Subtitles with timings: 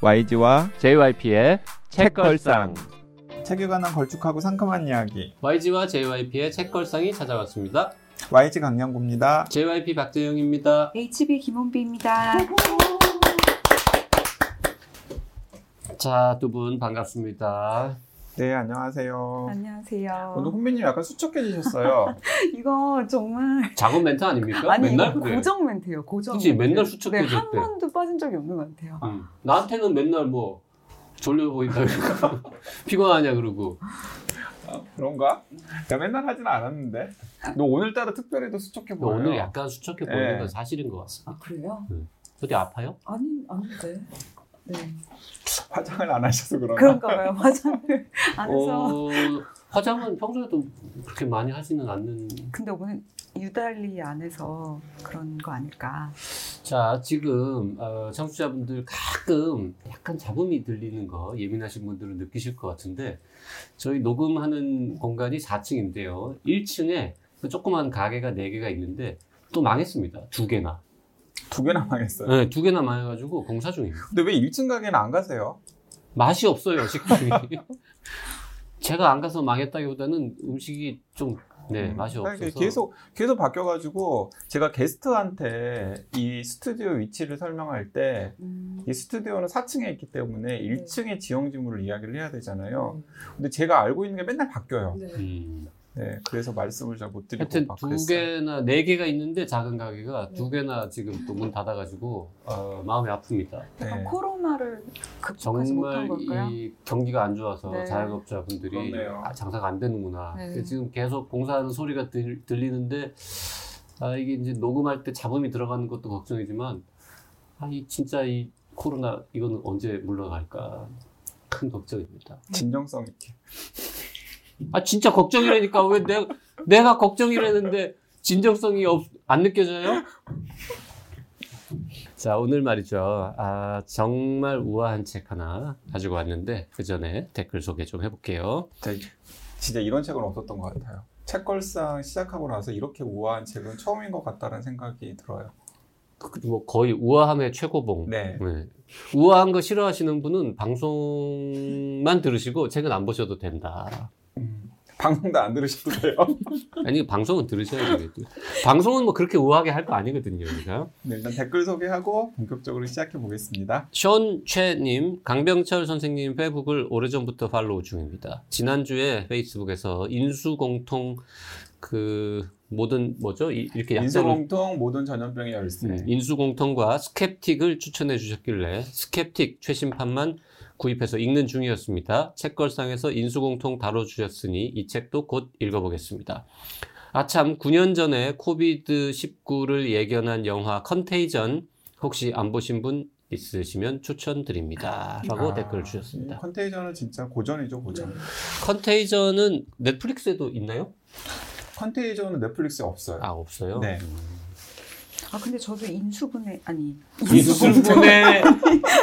[0.00, 1.60] YG와 JYP의
[1.90, 2.74] 책걸상.
[3.44, 5.34] 책에 관한 걸쭉하고 상큼한 이야기.
[5.40, 7.92] YG와 JYP의 책걸상이 찾아왔습니다.
[8.30, 9.46] YG 강량구입니다.
[9.48, 10.92] JYP 박재영입니다.
[10.94, 12.34] HB 김원비입니다.
[15.98, 17.96] 자, 두 분 반갑습니다.
[18.38, 19.48] 네, 안녕하세요.
[19.50, 20.34] 안녕하세요.
[20.36, 22.14] 오늘 혼비님 약간 수척해지셨어요.
[22.54, 24.72] 이거 정말 작은 멘트 아닙니까?
[24.72, 25.34] 아니 맨날 이거 그래.
[25.34, 26.04] 고정 멘트예요.
[26.04, 26.34] 고정.
[26.34, 26.62] 그치, 멘트.
[26.62, 27.58] 맨날 수척해질 네, 한 때.
[27.58, 29.00] 번도 빠진 적이 없는 것 같아요.
[29.02, 29.24] 음.
[29.42, 30.62] 나한테는 맨날 뭐
[31.16, 32.52] 졸려 보인다 그러고
[32.86, 33.76] 피곤하냐 그러고
[34.68, 35.42] 아, 그런가?
[35.88, 37.08] 내가 맨날 하진 않았는데.
[37.56, 39.18] 너 오늘따라 특별히 더 수척해 근데 보여요.
[39.18, 40.38] 오늘 약간 수척해 보이는 네.
[40.38, 41.32] 건 사실인 것 같습니다.
[41.32, 41.84] 아 그래요?
[42.40, 42.94] 어디 아파요?
[43.04, 44.00] 아니 아닌데.
[44.68, 44.78] 네.
[45.70, 46.74] 화장을 안 하셔서 그런가?
[46.78, 47.30] 그런가 봐요.
[47.36, 48.86] 화장을 안 해서.
[48.86, 49.08] 어,
[49.70, 50.62] 화장은 평소에도
[51.04, 52.28] 그렇게 많이 하지는 않는.
[52.50, 53.00] 근데 오늘
[53.38, 56.10] 유달리 안 해서 그런 거 아닐까.
[56.62, 63.18] 자, 지금 어, 청취자분들 가끔 약간 잡음이 들리는 거 예민하신 분들은 느끼실 것 같은데
[63.76, 66.36] 저희 녹음하는 공간이 4층인데요.
[66.44, 67.12] 1층에
[67.48, 69.18] 조그만 가게가 4개가 있는데
[69.52, 70.20] 또 망했습니다.
[70.30, 70.80] 두 개나.
[71.58, 72.28] 두 개나 망했어요.
[72.28, 74.06] 네, 두 개나 망해가지고 공사 중입니다.
[74.08, 75.58] 근데 왜 1층 가게는 안 가세요?
[76.14, 77.30] 맛이 없어요, 식품이.
[78.78, 81.36] 제가 안 가서 망했다기보다는 음식이 좀,
[81.68, 82.60] 네, 음, 맛이 아니, 없어서.
[82.60, 88.84] 계속 계속 바뀌어 가지고 제가 게스트한테 이 스튜디오 위치를 설명할 때이 음.
[88.90, 90.62] 스튜디오는 4층에 있기 때문에 네.
[90.62, 93.02] 1층의 지형지물을 이야기를 해야 되잖아요.
[93.36, 94.96] 근데 제가 알고 있는 게 맨날 바뀌어요.
[94.96, 95.06] 네.
[95.16, 95.68] 음.
[95.98, 97.88] 네, 그래서 말씀을 잘 못 드리고 하여튼 막 두.
[98.06, 100.34] 개나 네 개가 있는데 작은 가게가 네.
[100.34, 103.52] 두 개나 지금 또 문 닫아가지고 어, 마음이 아픕니다.
[103.80, 104.04] 약간 네.
[104.04, 104.84] 코로나를
[105.20, 106.48] 극복하지 정말 못한 걸까요?
[106.50, 107.84] 이 경기가 안 좋아서 네.
[107.84, 109.22] 자영업자분들이 그렇네요.
[109.24, 110.34] 아, 장사가 안 되는구나.
[110.36, 110.62] 네.
[110.62, 113.14] 지금 계속 공사하는 소리가 들, 들리는데
[114.00, 116.84] 아, 이게 이제 녹음할 때 잡음이 들어가는 것도 걱정이지만
[117.58, 120.88] 아, 이 진짜 이 코로나 이거는 언제 물러날까
[121.48, 122.38] 큰 걱정입니다.
[122.52, 123.34] 진정성 있게.
[124.72, 126.26] 아 진짜 걱정이라니까 왜 내가
[126.66, 130.02] 내가 걱정이라는데 진정성이 없, 안 느껴져요?
[132.16, 133.34] 자 오늘 말이죠.
[133.36, 138.68] 아 정말 우아한 책 하나 가지고 왔는데 그 전에 댓글 소개 좀 해볼게요.
[138.80, 139.06] 진짜,
[139.58, 141.02] 진짜 이런 책은 없었던 것 같아요.
[141.26, 145.50] 책걸상 시작하고 나서 이렇게 우아한 책은 처음인 것 같다는 생각이 들어요.
[146.18, 148.08] 그- 뭐 거의 우아함의 최고봉.
[148.10, 148.38] 네.
[149.14, 154.10] 우아한 거 싫어하시는 분은 방송만 들으시고 책은 안 보셔도 된다.
[154.38, 156.16] 음, 방송도 안 들으셔도 돼요.
[156.84, 158.22] 아니 방송은 들으셔야 되겠죠.
[158.64, 160.88] 방송은 뭐 그렇게 우아하게 할 거 아니거든요, 우리가.
[161.02, 163.88] 네, 일단 댓글 소개하고 본격적으로 시작해 보겠습니다.
[163.92, 168.42] 션 최님, 강병철 선생님 페북을 오래전부터 팔로우 중입니다.
[168.50, 171.16] 지난주에 페이스북에서 인수공통
[171.80, 173.50] 그 모든 뭐죠?
[173.52, 175.86] 이- 이렇게 약자로 인수공통 모든 전염병의 열쇠.
[175.88, 180.38] 음, 인수공통과 Skeptic을 추천해 주셨길래 Skeptic 최신판만
[180.78, 182.34] 구입해서 읽는 중이었습니다.
[182.36, 186.46] 책걸상에서 인수공통 다뤄주셨으니 이 책도 곧 읽어보겠습니다.
[187.12, 191.66] 아참 9년 전에 코비드19를 예견한 영화 컨테이전
[192.00, 195.22] 혹시 안 보신 분 있으시면 추천드립니다.
[195.26, 196.38] 라고 아, 댓글 이 주셨습니다.
[196.38, 198.14] 컨테이저는 진짜 고전이죠, 고전.
[198.64, 200.94] 컨테이전은 넷플릭스에도 있나요?
[201.76, 203.18] 컨테이저는 넷플릭스에 없어요.
[203.22, 203.78] 아 없어요.
[203.80, 203.98] 네.
[205.30, 208.42] 아 근데 저도 인수분해 아니 인수분해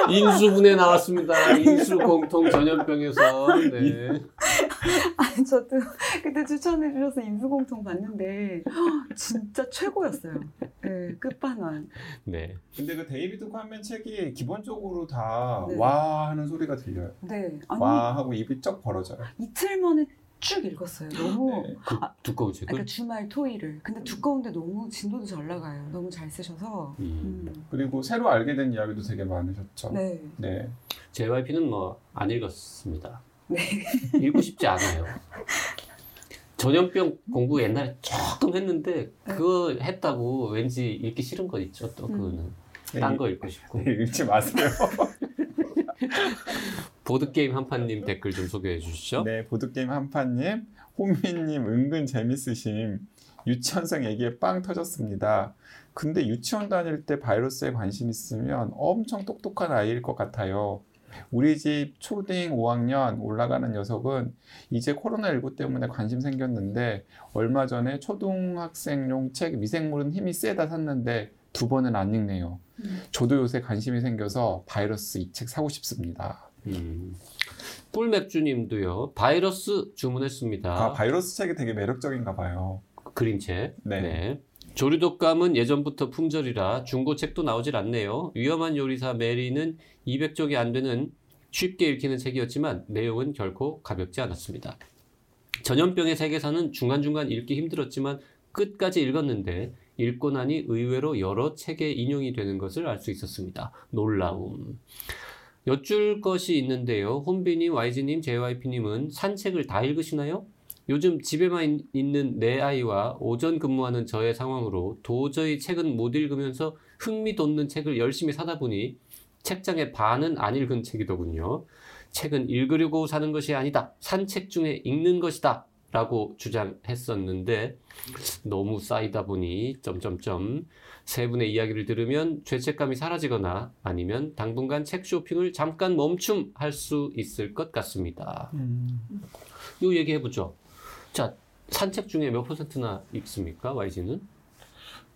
[0.10, 1.52] 인수분해 나왔습니다.
[1.58, 4.24] 인수공통 전염병에서 네.
[5.18, 5.80] 아니 저도
[6.24, 10.34] 그때 추천해 주셔서 인수공통 봤는데 헉, 진짜 최고였어요.
[10.82, 11.88] 네, 끝판왕.
[12.24, 12.56] 네.
[12.76, 15.76] 근데 그 데이비드 콰먼 책이 기본적으로 다 네.
[15.78, 17.12] 와 하는 소리가 들려요.
[17.22, 17.60] 네.
[17.68, 19.20] 아니 와 하고 입이 쩍 벌어져요.
[19.38, 20.08] 이틀 만에
[20.40, 21.10] 쭉 읽었어요.
[21.10, 21.76] 너무 네.
[21.86, 22.68] 그 아, 두꺼운 책을.
[22.68, 23.80] 그러니까 주말 토일을.
[23.82, 25.88] 근데 두꺼운데 너무 진도도 잘 나가요.
[25.92, 26.96] 너무 잘 쓰셔서.
[27.00, 27.46] 음.
[27.48, 27.66] 음.
[27.72, 29.92] 그리고 새로 알게 된 이야기도 되게 많으셨죠.
[29.92, 30.22] 네.
[30.38, 30.70] 네.
[31.14, 33.22] JYP는 뭐 안 읽었습니다.
[33.48, 33.60] 네.
[34.22, 35.06] 읽고 싶지 않아요.
[36.58, 41.94] 전염병 공부 옛날에 조금 했는데 그거 했다고 왠지 읽기 싫은 거 있죠.
[41.96, 42.52] 또 그거는
[42.94, 43.80] 네, 딴거 읽고 싶고.
[43.84, 44.68] 네, 읽지 마세요.
[47.06, 49.24] 보드 게임 한판님 댓글 좀 소개해 주시죠.
[49.24, 50.66] 네, 보드게임 한판님,
[50.98, 53.00] 호미님 은근 재밌으심.
[53.48, 55.54] 유치원생 얘기에 빵 터졌습니다.
[55.94, 60.82] 근데 유치원 다닐 때 바이러스에 관심 있으면 엄청 똑똑한 아이일 것 같아요.
[61.30, 64.34] 우리 집 초딩 5학년 올라가는 녀석은
[64.72, 71.96] 이제 코로나19 때문에 관심 생겼는데 얼마 전에 초등학생용 책 미생물은 힘이 세다 샀는데 두 번은
[71.96, 72.60] 안 읽네요.
[72.84, 73.02] 음.
[73.12, 76.45] 저도 요새 관심이 생겨서 바이러스 이 책 사고 싶습니다.
[76.68, 77.16] 음.
[77.92, 79.14] 꿀맥주님도요.
[79.16, 80.74] 바이러스 주문했습니다.
[80.74, 82.82] 아, 바이러스 책이 되게 매력적인가 봐요.
[83.14, 83.76] 그림책.
[83.84, 84.42] 네.
[84.74, 88.32] 조류독감은 예전부터 품절이라 중고책도 나오질 않네요.
[88.36, 91.12] 위험한 요리사 메리는 200쪽이 안 되는
[91.52, 94.78] 쉽게 읽히는 책이었지만 내용은 결코 가볍지 않았습니다.
[95.64, 98.20] 전염병의 세계사는 중간중간 읽기 힘들었지만
[98.52, 103.72] 끝까지 읽었는데 읽고 나니 의외로 여러 책에 인용이 되는 것을 알 수 있었습니다.
[103.92, 104.78] 놀라움.
[105.68, 107.24] 여쭐 것이 있는데요.
[107.26, 110.46] 혼비님, YG님, JYP님은 산책을 다 읽으시나요?
[110.90, 117.36] 요즘 집에만 있- 있는 내 아이와 오전 근무하는 저의 상황으로 도저히 책은 못 읽으면서 흥미
[117.36, 118.98] 돋는 책을 열심히 사다 보니
[119.42, 121.66] 책장의 반은 안 읽은 책이더군요.
[122.12, 123.94] 책은 읽으려고 사는 것이 아니다.
[124.00, 125.66] 산책 중에 읽는 것이다.
[125.92, 127.78] 라고 주장했었는데
[128.44, 130.66] 너무 쌓이다 보니 점점점
[131.06, 137.54] 세 분의 이야기를 들으면 죄책감이 사라지거나 아니면 당분간 책 쇼핑을 잠깐 멈춤 할 수 있을
[137.54, 138.52] 것 같습니다.
[139.84, 140.56] 요 얘기 해 보죠.
[141.14, 141.34] 자,
[141.70, 143.74] 산책 중에 몇 퍼센트나 읽습니까?
[143.74, 144.22] YG는?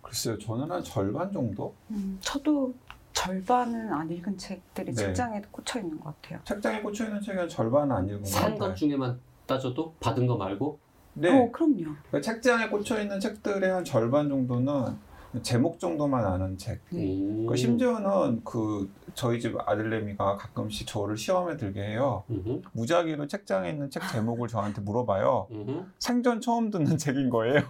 [0.02, 1.74] 글쎄요, 저는 한 절반 정도?
[1.90, 2.74] 음, 저도
[3.12, 4.94] 절반은 안 읽은 책들이 네.
[4.94, 6.40] 책장에 꽂혀 있는 것 같아요.
[6.44, 8.58] 책장에 꽂혀 있는 책은 절반은 안 읽은 것산 같아요.
[8.58, 9.20] 것 중에만
[9.50, 10.78] 따져도 받은 거 말고
[11.14, 11.96] 네, 어, 그럼요.
[12.12, 14.96] 그 책장에 꽂혀 있는 책들의 한 절반 정도는
[15.42, 16.80] 제목 정도만 아는 책.
[16.90, 17.20] 네.
[17.20, 17.46] 음.
[17.46, 22.22] 그 심지어는 그 저희 집 아들내미가 가끔씩 저를 시험에 들게 해요.
[22.30, 25.48] 음흠, 무작위로 책장에 있는 책 제목을 저한테 물어봐요.
[25.50, 25.84] 음흠.
[25.98, 27.62] 생전 처음 듣는 책인 거예요.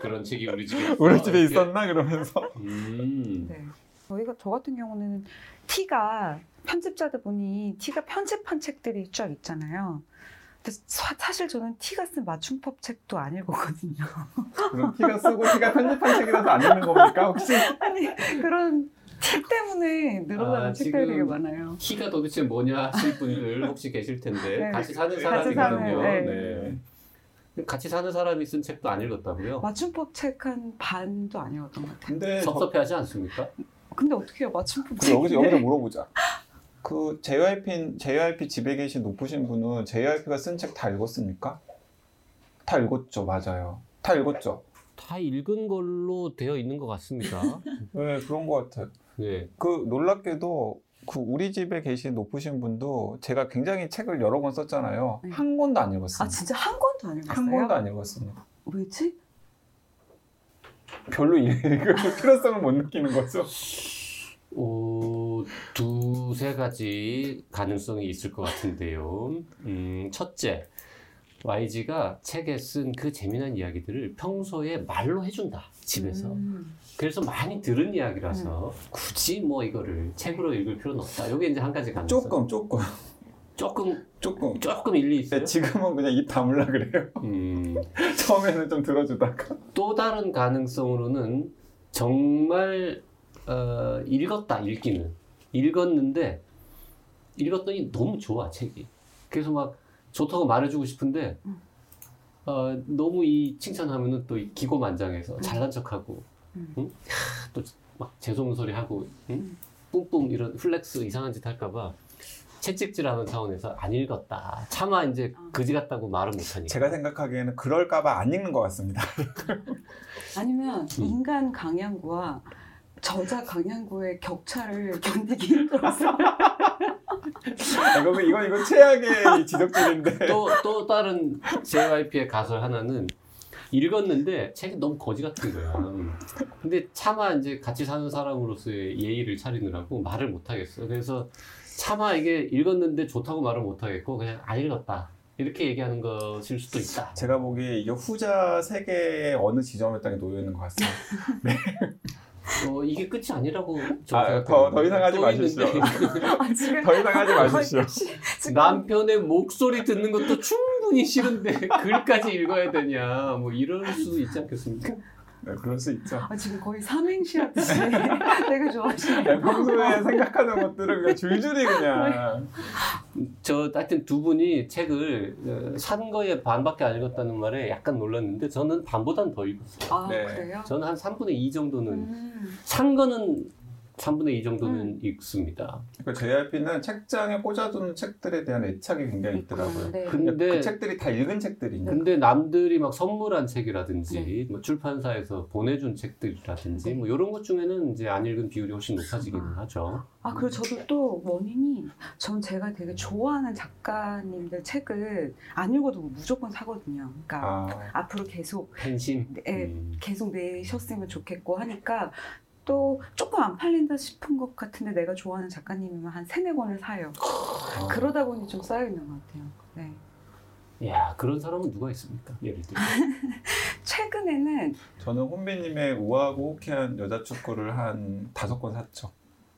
[0.00, 0.96] 그런 책이 우리 집에.
[1.00, 1.42] 우리 집에.
[1.42, 2.40] 있었나 그러면서.
[2.56, 3.46] 음.
[3.48, 3.64] 네.
[4.06, 5.24] 저희가 저 같은 경우는
[5.66, 10.02] 티가 편집자들 보니 티가 편집한 책들이 쫙 있잖아요.
[10.62, 14.04] 근데 사, 사실 저는 티가 쓴 맞춤법 책도 안 읽었거든요.
[14.72, 17.54] 그럼 티가 쓰고 티가 편집한 책이라서 안 읽는 겁니까 혹시?
[17.80, 18.90] 아니 그런
[19.20, 21.76] 티 때문에 늘어나는 아, 책들이 되게 많아요.
[21.78, 24.70] 키가 도대체 뭐냐 하실 분들 혹시 계실 텐데 네.
[24.70, 26.02] 같이 사는 사람이거든요.
[26.02, 26.20] 네.
[26.22, 27.64] 네.
[27.66, 29.60] 같이 사는 사람이 쓴 책도 안 읽었다고요?
[29.60, 32.06] 맞춤법 책 한 반도 안 읽었던 것 같아요.
[32.18, 33.48] 근데 저- 섭섭해하지 않습니까?
[33.96, 35.14] 근데 어떻게 해요 맞춤법 그 책?
[35.16, 36.06] 여기서 여기서 물어보자.
[36.82, 41.60] 그 JYP JYP 집에 계신 높으신 분은 JYP가 쓴 책 다 읽었습니까?
[42.64, 43.80] 다 읽었죠, 맞아요.
[44.02, 44.62] 다 읽었죠.
[44.96, 47.40] 다 읽은 걸로 되어 있는 것 같습니다.
[47.92, 48.88] 네, 그런 것 같아요.
[49.16, 49.48] 네.
[49.58, 55.20] 그 놀랍게도 그 우리 집에 계신 높으신 분도 제가 굉장히 책을 여러 권 썼잖아요.
[55.24, 55.30] 네.
[55.30, 56.28] 한 권도 안아 읽었습니다.
[56.28, 57.34] 진짜 한 권도 안 읽었어요?
[57.34, 58.46] 한 권도 안 읽었습니다.
[58.66, 59.18] 왜지?
[61.10, 63.44] 별로 읽을 필요성을 못 느끼는 거죠.
[65.42, 65.44] 어,
[65.74, 69.34] 두세 가지 가능성이 있을 것 같은데요.
[69.66, 70.66] 음, 첫째,
[71.42, 76.28] YG가 책에 쓴 그 재미난 이야기들을 평소에 말로 해준다, 집에서.
[76.32, 76.76] 음.
[76.98, 81.28] 그래서 많이 들은 이야기라서 굳이 뭐 이거를 책으로 읽을 필요는 없다.
[81.28, 82.20] 이게 이제 한 가지 가능성.
[82.20, 82.78] 조금, 조금,
[83.56, 84.60] 조금, 조금.
[84.60, 85.40] 조금 일리 있어요.
[85.40, 87.08] 네, 지금은 그냥 입 다물라 그래요.
[87.22, 87.74] 음,
[88.18, 89.56] 처음에는 좀 들어주다가.
[89.72, 91.50] 또 다른 가능성으로는
[91.90, 93.02] 정말
[93.46, 95.12] 어, 읽었다 읽기는
[95.52, 96.42] 읽었는데
[97.36, 98.86] 읽었더니 너무 좋아 책이
[99.28, 99.76] 그래서 막
[100.12, 101.60] 좋다고 말해주고 싶은데 음.
[102.46, 106.22] 어, 너무 이 칭찬하면은 또이 기고만장해서 잘난 척하고
[106.56, 106.92] 음.
[107.52, 109.34] 또막 죄송한 소리 하고 응?
[109.36, 109.56] 음.
[109.92, 111.92] 뿡뿡 이런 flex 이상한 짓 할까봐
[112.60, 115.50] 채찍질하는 차원에서 안 읽었다 차마 이제 아.
[115.52, 119.02] 그지 같다고 말은 못하니까 제가 생각하기에는 그럴까봐 안 읽는 것 같습니다.
[120.36, 121.04] 아니면 음.
[121.04, 122.42] 인간 강양구와
[123.00, 126.16] 저자 강양구의 격차를 견디기 힘들었어요.
[128.00, 130.26] 이거 이거 이거 최악의 이 지적질인데.
[130.26, 133.06] 또, 또 다른 JYP의 가설 하나는
[133.72, 135.72] 읽었는데 책이 너무 거지 같은 거야.
[136.60, 140.86] 근데 차마 이제 같이 사는 사람으로서의 예의를 차리느라고 말을 못 하겠어.
[140.86, 141.28] 그래서
[141.76, 145.10] 차마 이게 읽었는데 좋다고 말을 못 하겠고 그냥 안 읽었다.
[145.38, 147.14] 이렇게 얘기하는 것일 수도 있다.
[147.14, 150.94] 제가 보기에 이게 후자 세계의 어느 지점에 땅에 놓여 있는 것 같습니다.
[152.68, 153.78] 어, 이게 끝이 아니라고
[154.12, 154.42] 아.
[154.44, 155.64] 더- 더 이상 하지 또 마십시오.
[156.38, 157.86] 아, 지금 더 이상 하지 마십시오.
[158.40, 161.52] 지금 남편의 목소리 듣는 것도 충분히 싫은데
[161.82, 164.94] 글까지 읽어야 되냐 뭐 이럴 수도 있지 않겠습니까?
[165.42, 166.18] 네, 그럴 수 있죠.
[166.28, 167.72] 아, 지금 거의 삼행시 하듯이
[168.48, 169.22] 되게 좋아하시네요.
[169.22, 172.48] 네, 평소에 생각하는 것들을 그냥 줄줄이 그냥
[173.42, 178.84] 저 하여튼 두 분이 책을 어, 산 거에 반밖에 안 읽었다는 말에 약간 놀랐는데 저는
[178.84, 179.94] 반보단 더 읽었어요.
[179.94, 180.26] 아 네.
[180.26, 180.62] 그래요?
[180.66, 182.58] 저는 한 3분의 2 정도는 음.
[182.64, 183.44] 산 거는
[184.00, 185.82] 3분의 2 정도는 읽습니다.
[185.98, 189.90] 그러니까 JRP는 책장에 꽂아두는 책들에 대한 애착이 굉장히 있더라고요.
[189.92, 190.04] 네.
[190.06, 191.90] 근데 그 책들이 다 읽은 책들이니까.
[191.90, 194.46] 근데 남들이 막 선물한 책이라든지 네.
[194.50, 199.60] 뭐 출판사에서 보내준 책들이라든지 뭐 이런 것 중에는 이제 안 읽은 비율이 훨씬 높아지기는 아.
[199.60, 200.02] 하죠.
[200.22, 201.88] 아 그리고 저도 또 원인이
[202.18, 207.10] 전 제가 되게 좋아하는 작가님들 책을 안 읽어도 무조건 사거든요.
[207.26, 209.26] 그러니까 아, 앞으로 계속 팬심.
[209.32, 209.92] 네, 음.
[210.00, 212.12] 계속 내셨으면 좋겠고 하니까
[212.70, 217.12] 또 조금 안 팔린다 싶은 것 같은데 내가 좋아하는 작가님이면 한 세네 권을 사요.
[217.20, 217.88] 아.
[217.88, 219.42] 그러다 보니 좀 쌓여 있는 것 같아요.
[220.78, 220.88] 네.
[220.88, 222.32] 야 그런 사람은 누가 있습니까?
[222.40, 222.80] 예를 들어.
[223.82, 229.10] 최근에는 저는 혼비님의 우아하고 호쾌한 여자 축구를 한 다섯 권 샀죠.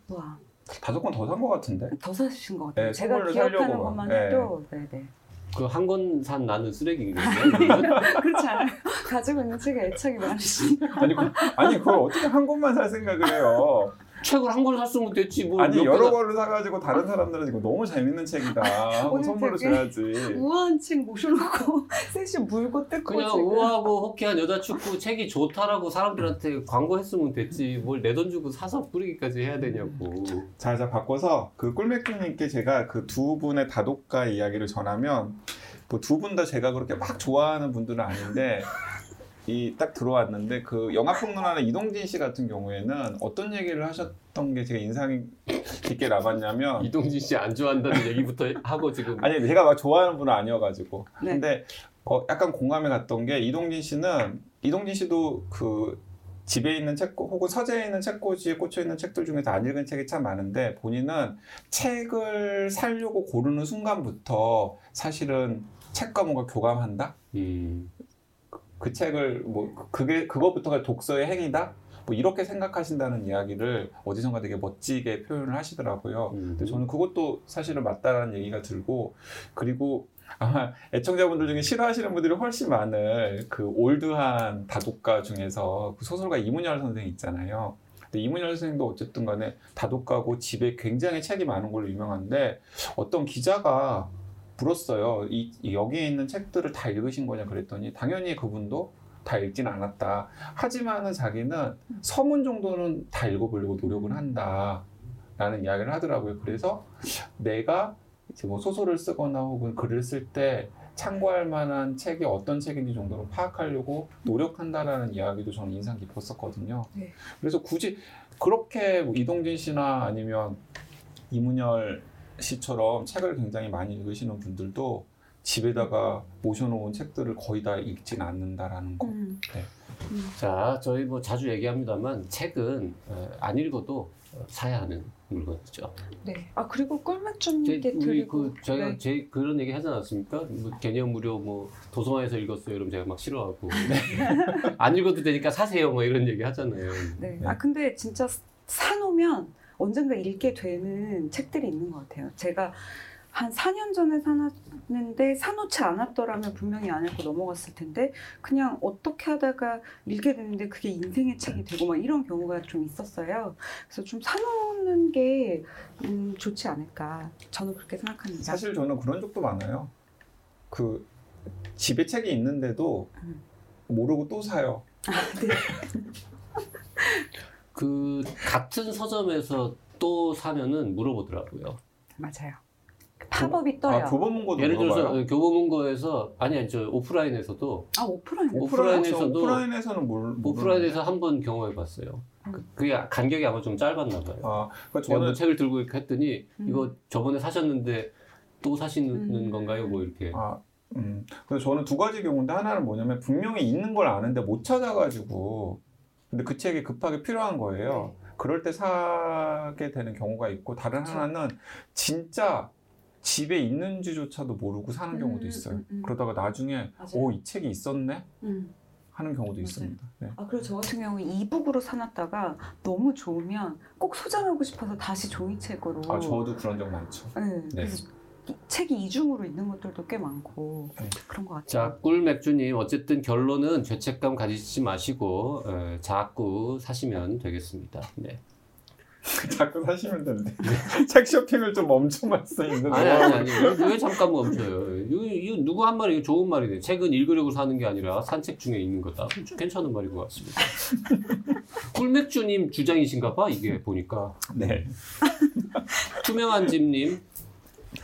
[0.08, 0.38] 와,
[0.80, 1.90] 다섯 권 더 산 것 같은데?
[2.00, 2.86] 더 사신 것 같아요.
[2.86, 4.14] 네, 제가 기억하는 사려고 것만 막.
[4.14, 5.06] 해도 네네.
[5.56, 7.28] 그 한 권 산 나는 쓰레기인 거예요.
[7.52, 7.82] 그러면?
[8.22, 8.68] 그렇지 않아요.
[9.08, 10.86] 가지고 있는 책에 애착이 많으시니까.
[10.94, 13.92] 아니, 그, 아니 그걸 어떻게 한 권만 살 생각을 해요?
[14.22, 15.44] 책을 한 권 샀으면 됐지.
[15.46, 18.62] 뭐 아니 몇 여러 권을 사가지고 다른 사람들은 이거 너무 재밌는 책이다
[19.02, 20.00] 하고 선물로 줘야지.
[20.36, 23.44] 우아한 책 모셔놓고 셋이 물고 뜯고 그냥 지금.
[23.48, 27.78] 우아하고 호쾌한 여자 축구 책이 좋다라고 사람들한테 광고했으면 됐지.
[27.84, 30.24] 뭘 내 돈 주고 사서 뿌리기까지 해야 되냐고.
[30.58, 35.34] 자, 자 바꿔서 그 꿀맥주님께 제가 그 두 분의 다독가 이야기를 전하면
[35.88, 38.62] 뭐 두분 다 제가 그렇게 막 좋아하는 분들은 아닌데
[39.46, 45.22] 이 딱 들어왔는데 그 영화평론하는 이동진 씨 같은 경우에는 어떤 얘기를 하셨던 게 제가 인상이
[45.82, 49.22] 깊게 남았냐면 이동진 씨 안 좋아한다는 얘기부터 하고 지금.
[49.24, 51.06] 아니 제가 막 좋아하는 분은 아니어가지고.
[51.24, 51.32] 네.
[51.32, 51.64] 근데
[52.04, 56.00] 어, 약간 공감이 갔던 게 이동진 씨는 이동진 씨도 그
[56.44, 60.22] 집에 있는 책고 혹은 서재에 있는 책꽂이에 꽂혀 있는 책들 중에서 안 읽은 책이 참
[60.24, 61.36] 많은데 본인은
[61.70, 67.14] 책을 사려고 고르는 순간부터 사실은 책과 뭔가 교감한다?
[67.36, 67.90] 음,
[68.82, 71.72] 그 책을 뭐 그게 그거부터가 독서의 행위다
[72.04, 76.32] 뭐 이렇게 생각하신다는 이야기를 어디선가 되게 멋지게 표현을 하시더라고요.
[76.34, 76.44] 음.
[76.48, 79.14] 근데 저는 그것도 사실은 맞다라는 얘기가 들고
[79.54, 80.08] 그리고
[80.40, 87.06] 아마 애청자분들 중에 싫어하시는 분들이 훨씬 많을 그 올드한 다독가 중에서 그 소설가 이문열 선생
[87.06, 87.76] 있잖아요.
[88.00, 92.60] 근데 이문열 선생도 어쨌든 간에 다독가고 집에 굉장히 책이 많은 걸로 유명한데
[92.96, 94.10] 어떤 기자가
[94.58, 95.26] 물었어요.
[95.30, 98.92] 이, 이 여기에 있는 책들을 다 읽으신 거냐 그랬더니 당연히 그분도
[99.24, 100.28] 다 읽진 않았다.
[100.54, 104.84] 하지만은 자기는 서문 정도는 다 읽어보려고 노력을 한다.
[105.38, 106.38] 라는 이야기를 하더라고요.
[106.40, 106.84] 그래서
[107.36, 107.96] 내가
[108.30, 114.08] 이제 뭐 소설을 쓰거나 혹은 글을 쓸 때 참고할 만한 책이 어떤 책인지 정도로 파악하려고
[114.24, 116.84] 노력한다라는 이야기도 저는 인상 깊었었거든요.
[116.94, 117.12] 네.
[117.40, 117.98] 그래서 굳이
[118.38, 120.56] 그렇게 뭐 이동진 씨나 아니면
[121.30, 122.02] 이문열
[122.42, 125.06] 씨처럼 책을 굉장히 많이 읽으시는 분들도
[125.42, 129.06] 집에다가 모셔놓은 책들을 거의 다 읽진 않는다라는 거.
[129.08, 129.40] 음.
[129.52, 129.64] 네.
[130.10, 130.30] 음.
[130.36, 135.94] 자 저희 뭐 자주 얘기합니다만 책은 어, 안 읽어도 어, 사야 하는 물건이죠.
[136.24, 136.48] 네.
[136.54, 138.98] 아 그리고 우리 드리고 그 저희가 네.
[138.98, 140.44] 제 그런 얘기 하지 않았습니까?
[140.48, 142.76] 뭐 개념 무료 뭐 도서관에서 읽었어요.
[142.76, 143.68] 이러면 제가 막 싫어하고
[144.78, 145.92] 안 읽어도 되니까 사세요.
[145.92, 146.90] 뭐 이런 얘기 하잖아요.
[147.18, 147.38] 네.
[147.40, 147.46] 네.
[147.46, 148.28] 아 근데 진짜
[148.66, 149.48] 사놓으면
[149.82, 152.30] 언젠가 읽게 되는 책들이 있는 것 같아요.
[152.36, 152.72] 제가
[153.32, 158.12] 한 4년 전에 사놨는데 사놓지 않았더라면 분명히 안 읽고 넘어갔을 텐데
[158.42, 163.56] 그냥 어떻게 하다가 읽게 되는데 그게 인생의 책이 되고 막 이런 경우가 좀 있었어요.
[163.86, 165.64] 그래서 좀 사놓는 게
[166.04, 167.30] 음, 좋지 않을까.
[167.50, 168.44] 저는 그렇게 생각합니다.
[168.44, 169.88] 사실 저는 그런 적도 많아요.
[170.68, 171.06] 그
[171.74, 173.40] 집에 책이 있는데도 음.
[173.88, 174.82] 모르고 또 사요.
[177.82, 181.76] 그 같은 서점에서 또 사면은 물어보더라고요.
[182.16, 182.54] 맞아요.
[183.28, 183.96] 팝업이 떠요.
[183.96, 185.22] 아, 교보문고도 예를 들어서 물어봐요?
[185.22, 188.50] 어, 교보문고에서 아니 아니 저 오프라인에서도 아 오프라인.
[188.54, 192.22] 오- 오프라인에서도- 오프라인에서는 뭘 오프라인에서 한 번 경험해 봤어요.
[192.46, 192.52] 음.
[192.74, 194.36] 그게 간격이 아마 좀 짧았나 봐요.
[194.42, 196.68] 아, 그러니까 뭐 저는 책을 들고 이렇게 했더니 음.
[196.68, 198.12] 이거 저번에 사셨는데
[198.60, 199.50] 또 사시는 음.
[199.50, 199.88] 건가요?
[199.88, 200.30] 뭐 이렇게.
[200.34, 200.58] 아,
[200.96, 201.24] 음.
[201.48, 205.80] 그래서 저는 두 가지 경우인데 하나는 뭐냐면 분명히 있는 걸 아는데 못 찾아가지고
[206.32, 208.14] 근데 그 책이 급하게 필요한 거예요.
[208.38, 211.18] 그럴 때 사게 되는 경우가 있고 다른 그쵸.
[211.18, 211.50] 하나는
[211.92, 212.70] 진짜
[213.20, 215.74] 집에 있는지조차도 모르고 사는 경우도 음, 있어요.
[215.76, 216.02] 음, 음.
[216.02, 216.90] 그러다가 나중에.
[217.14, 218.74] 오 이 책이 있었네 음.
[219.10, 219.62] 하는 경우도 맞아요.
[219.62, 220.06] 있습니다.
[220.20, 220.30] 네.
[220.36, 226.00] 아 그리고 저 같은 경우는 이북으로 사놨다가 너무 좋으면 꼭 소장하고 싶어서 다시 종이책으로.
[226.10, 227.28] 아 저도 그런 적 많죠.
[227.36, 227.62] 네.
[227.74, 228.21] 그래서 이-
[228.68, 231.08] 책이 이중으로 있는 것들도 꽤 많고 네.
[231.28, 231.66] 그런 것 같아요.
[231.66, 238.00] 자, 꿀맥주님, 어쨌든 결론은 죄책감 가지지 마시고, 에, 자꾸 사시면 되겠습니다.
[238.16, 238.40] 네.
[239.56, 240.52] 자꾸 사시면 된대.
[241.08, 244.96] 책 쇼핑을 좀 멈춰볼 수 있는 아니 아니 아니 왜, 왜 잠깐 멈춰요?
[245.08, 246.80] 이거, 이거 누구 한 말이 좋은 말이네.
[246.80, 249.28] 책은 읽으려고 사는 게 아니라 산책 중에 읽는 거다.
[249.56, 250.60] 괜찮은 말인 것 같습니다.
[251.94, 254.34] 꿀맥주님 주장이신가 봐 이게 보니까.
[254.56, 254.86] 네.
[256.24, 257.20] 투명한 집님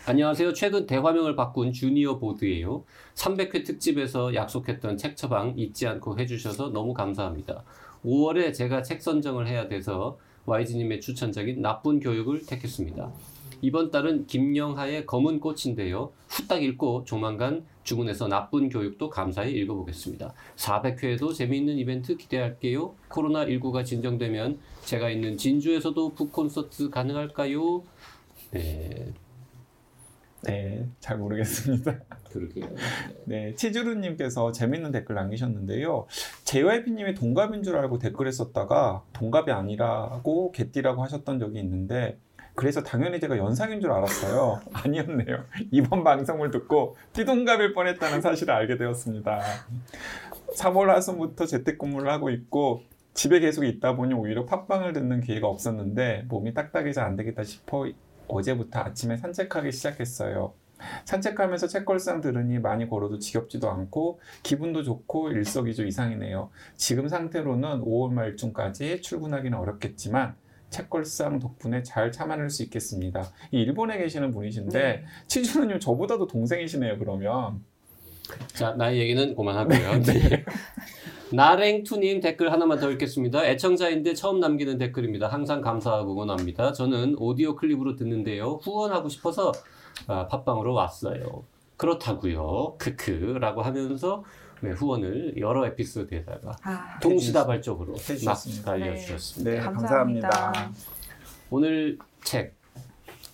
[0.08, 0.54] 안녕하세요.
[0.54, 2.82] 최근 대화명을 바꾼 주니어 보드예요.
[3.14, 7.62] 300회 특집에서 약속했던 책 처방 잊지 않고 해주셔서 너무 감사합니다.
[8.06, 13.12] 5월에 제가 책 선정을 해야 돼서 YG님의 추천작인 나쁜 교육을 택했습니다.
[13.60, 16.10] 이번 달은 김영하의 검은 꽃인데요.
[16.28, 20.32] 후딱 읽고 조만간 주문해서 나쁜 교육도 감사히 읽어보겠습니다.
[20.56, 22.94] 400회에도 재미있는 이벤트 기대할게요.
[23.10, 27.82] 코로나19가 진정되면 제가 있는 진주에서도 북콘서트 가능할까요?
[28.52, 29.12] 네,
[30.42, 31.98] 네, 잘 모르겠습니다.
[32.30, 32.66] 그러게요.
[33.24, 36.06] 네, 치즈루님께서 재밌는 댓글 남기셨는데요.
[36.44, 42.18] JYP님이 동갑인 줄 알고 댓글을 썼다가 동갑이 아니라고 개띠라고 하셨던 적이 있는데
[42.54, 44.60] 그래서 당연히 제가 연상인 줄 알았어요.
[44.72, 45.44] 아니었네요.
[45.70, 49.40] 이번 방송을 듣고 띠동갑일 뻔했다는 사실을 알게 되었습니다.
[50.56, 52.82] 3월 하순부터 재택근무를 하고 있고
[53.14, 57.86] 집에 계속 있다 보니 오히려 팟빵을 듣는 기회가 없었는데 몸이 딱딱이 잘안 되겠다 싶어
[58.28, 60.54] 어제부터 아침에 산책하기 시작했어요.
[61.04, 66.50] 산책하면서 책걸상 들으니 많이 걸어도 지겹지도 않고 기분도 좋고 일석이조 이상이네요.
[66.76, 70.36] 지금 상태로는 5월 말쯤까지 출근하기는 어렵겠지만
[70.70, 73.28] 책걸상 덕분에 잘 참아낼 수 있겠습니다.
[73.50, 75.04] 이 일본에 계시는 분이신데 네.
[75.26, 76.98] 치즈루님 저보다도 동생이시네요.
[76.98, 77.64] 그러면
[78.52, 80.02] 자, 나의 얘기는 그만하고요.
[80.04, 80.44] 네.
[81.32, 83.44] 나랭투님 댓글 하나만 더 읽겠습니다.
[83.44, 85.28] 애청자인데 처음 남기는 댓글입니다.
[85.28, 86.72] 항상 감사하고 응원합니다.
[86.72, 88.60] 저는 오디오 클립으로 듣는데요.
[88.62, 89.52] 후원하고 싶어서
[90.06, 91.44] 아, 팟빵으로 왔어요.
[91.76, 92.76] 그렇다고요.
[92.78, 94.24] 크크라고 하면서
[94.60, 98.72] 네, 후원을 여러 에피소드에다가 아, 동시다발적으로 막 해주셨습니다.
[98.72, 99.50] 알려주셨습니다.
[99.50, 100.28] 네, 감사합니다.
[100.30, 100.80] 감사합니다.
[101.50, 102.56] 오늘 책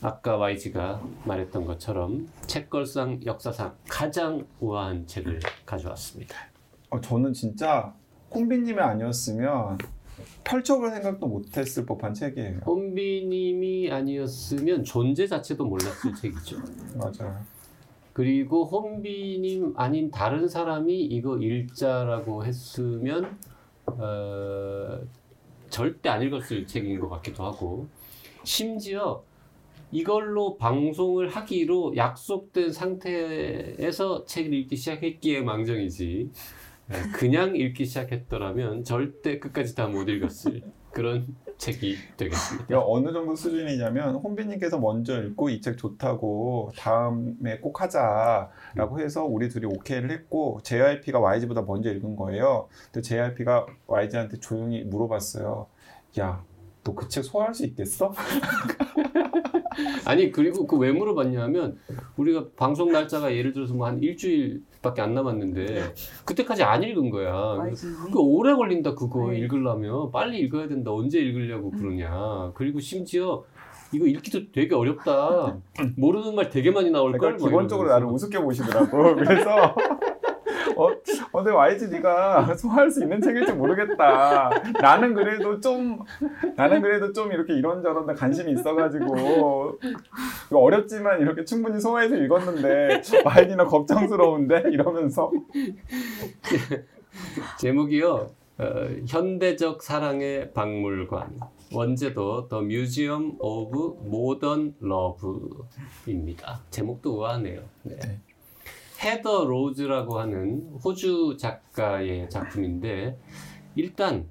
[0.03, 6.54] 아까 YG가 말했던 것처럼 책걸상 역사상 가장 우아한 책을 가져왔습니다.
[6.95, 7.93] 어, 저는 진짜
[8.29, 9.79] 콤비님이 아니었으면
[10.45, 12.61] 펼쳐볼 생각도 못했을 법한 책이에요.
[12.65, 16.59] 혼비님이 아니었으면 존재 자체도 몰랐을 책이죠.
[16.97, 17.37] 맞아요.
[18.13, 23.39] 그리고 혼비님 아닌 다른 사람이 이거 읽자라고 했으면
[23.87, 25.01] 어,
[25.71, 27.89] 절대 안 읽었을 책인 것 같기도 하고
[28.45, 29.25] 심지어
[29.91, 36.64] 이걸로 방송을 하기로 약속된 상태에서 책을 읽기 시작했기에 망정이지 예,
[37.15, 41.27] 그냥 읽기 시작했더라면 절대 끝까지 다 못 읽었을 그런
[41.57, 42.67] 책이 되겠습니다.
[42.69, 49.49] 이거 어느 정도 수준이냐면 혼비님께서 먼저 읽고 이 책 좋다고 다음에 꼭 하자라고 해서 우리
[49.49, 52.69] 둘이 오케이를 했고 JYP가 YG보다 먼저 읽은 거예요.
[52.93, 55.67] 근데 JYP가 YG한테 조용히 물어봤어요.
[56.21, 56.45] 야,
[56.85, 58.13] 너 그 책 소화할 수 있겠어?
[60.07, 61.79] 아니 그리고 그 왜 물어봤냐면
[62.17, 65.95] 우리가 방송 날짜가 예를 들어서 뭐 한 일주일밖에 안 남았는데
[66.25, 67.57] 그때까지 안 읽은 거야.
[68.13, 69.39] 그 오래 걸린다 그거 네.
[69.39, 72.53] 읽으려면 빨리 읽어야 된다 언제 읽으려고 그러냐.
[72.55, 73.45] 그리고 심지어
[73.93, 75.57] 이거 읽기도 되게 어렵다.
[75.97, 77.21] 모르는 말 되게 많이 나올 걸.
[77.21, 78.91] 그러니까 기본적으로 나를 우습게 보시더라고.
[79.17, 79.75] 그래서
[80.77, 80.87] 어,
[81.33, 84.51] 어, 근데 YG 네가 소화할 수 있는 책일지 모르겠다.
[84.81, 86.01] 나는 그래도 좀
[86.57, 89.79] 나는 그래도 좀 이렇게 이런저런 데 관심이 있어가지고
[90.53, 95.31] 어렵지만 이렇게 충분히 소화해서 읽었는데 YG는 걱정스러운데 이러면서
[97.59, 98.29] 제목이요.
[98.57, 98.65] 어,
[99.09, 101.41] 현대적 사랑의 박물관.
[101.73, 106.61] 원제도 The Museum of Modern Love입니다.
[106.71, 107.63] 제목도 우아하네요.
[107.83, 107.97] 네.
[107.97, 108.21] 네.
[109.05, 113.19] 헤더 로즈라고 하는 호주 작가의 작품인데
[113.77, 114.27] 일단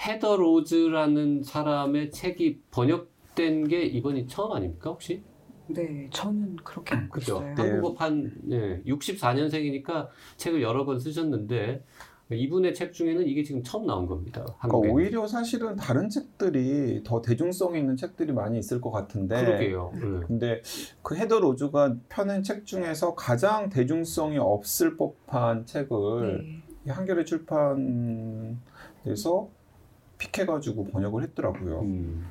[0.00, 5.22] 헤더 로즈라는 사람의 책이 번역된 게 이번이 처음 아닙니까 혹시?
[5.68, 7.36] 네, 저는 그렇게 알고 그죠?
[7.36, 7.54] 있어요.
[7.54, 7.62] 네.
[7.62, 11.84] 한국어판 예, 64년생이니까 책을 여러 권 쓰셨는데
[12.36, 14.44] 이분의 책 중에는 이게 지금 처음 나온 겁니다.
[14.60, 14.92] 그러니까.
[14.92, 19.92] 오히려 사실은 다른 책들이 더 대중성 있는 책들이 많이 있을 것 같은데 그러게요.
[19.96, 20.26] 예.
[20.26, 20.62] 근데
[21.02, 26.62] 그 헤더 로즈가 펴낸 책 중에서 가장 대중성이 없을 법한 책을 네.
[26.86, 28.58] 이 한겨레 출판에서
[30.18, 31.80] 픽해가지고 번역을 했더라고요.
[31.80, 32.26] 음,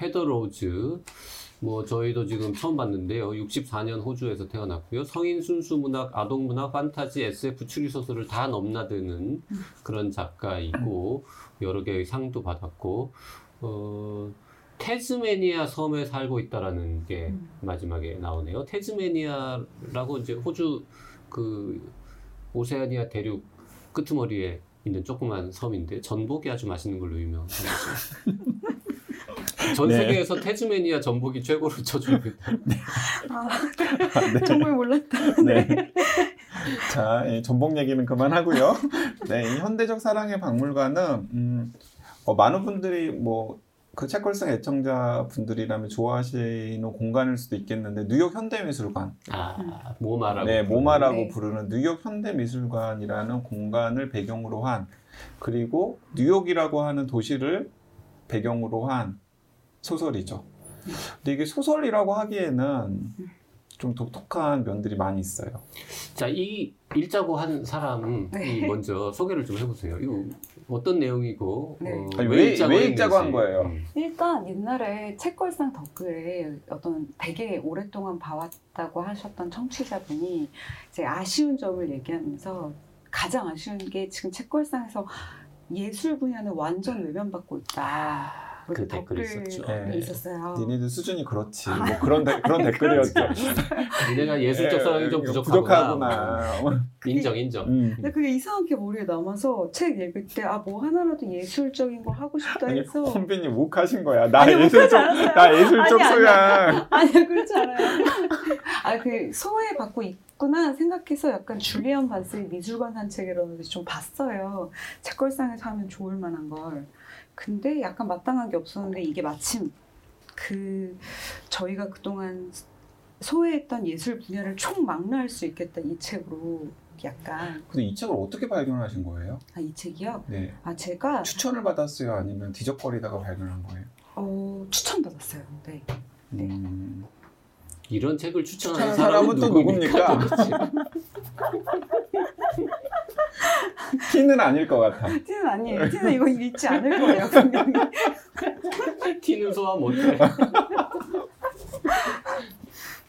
[0.00, 1.00] 헤더 로즈
[1.60, 3.30] 뭐 저희도 지금 처음 봤는데요.
[3.30, 5.02] 64년 호주에서 태어났고요.
[5.04, 9.42] 성인 순수 문학, 아동 문학, 판타지, SF, 추리 소설을 다 넘나드는
[9.82, 11.24] 그런 작가이고
[11.60, 13.12] 여러 개의 상도 받았고
[13.60, 14.32] 어,
[14.78, 17.48] 테즈메니아 섬에 살고 있다라는 게 음.
[17.60, 18.64] 마지막에 나오네요.
[18.64, 20.84] 테즈메니아라고 이제 호주
[21.28, 21.92] 그
[22.52, 23.44] 오세아니아 대륙
[23.92, 27.64] 끄트머리에 있는 조그만 섬인데 전복이 아주 맛있는 걸로 유명하죠.
[29.74, 29.96] 전 네.
[29.96, 32.30] 세계에서 태즈메니아 전복이 최고로 쳐줍니다.
[33.30, 33.48] 아,
[34.32, 34.40] 네.
[34.44, 35.18] 정말 몰랐다.
[35.44, 35.92] 네.
[36.92, 38.76] 자, 이 전복 얘기는 그만하고요.
[39.28, 41.72] 네, 이 현대적 사랑의 박물관은 음,
[42.24, 43.60] 어, 많은 분들이 뭐
[43.98, 50.46] 그 책걸상 애청자 분들이라면 좋아하시는 공간일 수도 있겠는데 뉴욕 현대미술관, 아, 모마라고.
[50.46, 51.26] 네, 모마라고 네.
[51.26, 54.86] 부르는 뉴욕 현대미술관이라는 공간을 배경으로 한
[55.40, 57.72] 그리고 뉴욕이라고 하는 도시를
[58.28, 59.18] 배경으로 한
[59.82, 60.44] 소설이죠.
[61.16, 63.14] 근데 이게 소설이라고 하기에는
[63.78, 65.50] 좀 독특한 면들이 많이 있어요.
[66.14, 68.66] 자, 이 읽자고 한 사람이 네.
[68.66, 69.98] 먼저 소개를 좀 해보세요.
[70.00, 70.24] 이거
[70.68, 71.92] 어떤 내용이고 네.
[71.92, 73.30] 어, 아니, 왜- 왜 읽자고 한.
[73.30, 73.60] 거예요?
[73.62, 73.84] 음.
[73.94, 80.48] 일단 옛날에 책걸상 댓글에 어떤 되게 오랫동안 봐왔다고 하셨던 청취자분이
[80.90, 82.72] 이제 아쉬운 점을 얘기하면서
[83.12, 85.06] 가장 아쉬운 게 지금 책걸상에서
[85.74, 88.47] 예술 분야는 완전 외면받고 있다.
[88.74, 89.64] 그 댓글이 있었죠.
[89.66, 89.96] 네.
[89.96, 90.54] 있었어요.
[90.58, 91.70] 니네들 수준이 그렇지.
[91.70, 93.12] 뭐 그런 데, 그런 댓글이었죠.
[94.10, 96.38] 니네가 예술적 사랑이 좀 예, 부족하구나.
[96.38, 96.84] 부족하구나.
[97.06, 97.66] 인정, 인정.
[97.68, 97.92] 음.
[97.96, 102.66] 근데 그게 이상하게 머리에 남아서 책 읽을 때 아 뭐 하나라도 예술적인 걸 하고 싶다
[102.66, 104.28] 아니, 해서 선배님 욱하신 거야.
[104.28, 105.00] 나 아니, 예술적.
[105.34, 106.86] 나 예술적 아니, 소양.
[106.90, 108.04] 아니요 그렇지 않아요.
[108.84, 114.70] 아 그 소외 받고 있구나 생각해서 약간 줄리안 반스의 미술관 산책이라는 데서 좀 봤어요.
[115.02, 116.86] 책걸상에서 하면 좋을 만한 걸.
[117.38, 119.70] 근데 약간 마땅한 게 없었는데 이게 마침
[120.34, 120.98] 그
[121.48, 122.50] 저희가 그동안
[123.20, 126.66] 소외했던 예술 분야를 총망라할 수 있겠다 이 책으로
[127.04, 129.38] 약간 근데 이 책을 어떻게 발견하신 거예요?
[129.54, 130.24] 아 이 책이요.
[130.26, 130.52] 네.
[130.64, 132.12] 아 제가 추천을 받았어요?
[132.14, 133.84] 아니면 뒤적거리다가 발견한 거예요?
[134.16, 135.42] 어, 추천 받았어요.
[135.64, 135.80] 네.
[136.30, 136.42] 네.
[136.42, 137.04] 음.
[137.88, 140.18] 이런 책을 추천하는 사람은 사람은 또 누굽니까?
[143.92, 144.08] 누굽니까?
[144.12, 145.06] 티는 아닐 것 같아.
[145.08, 145.88] 티는 아니에요.
[145.88, 147.26] 티는 이거 읽지 않을 거예요.
[147.28, 147.72] 분명히.
[149.20, 150.18] 티는 소화 못해.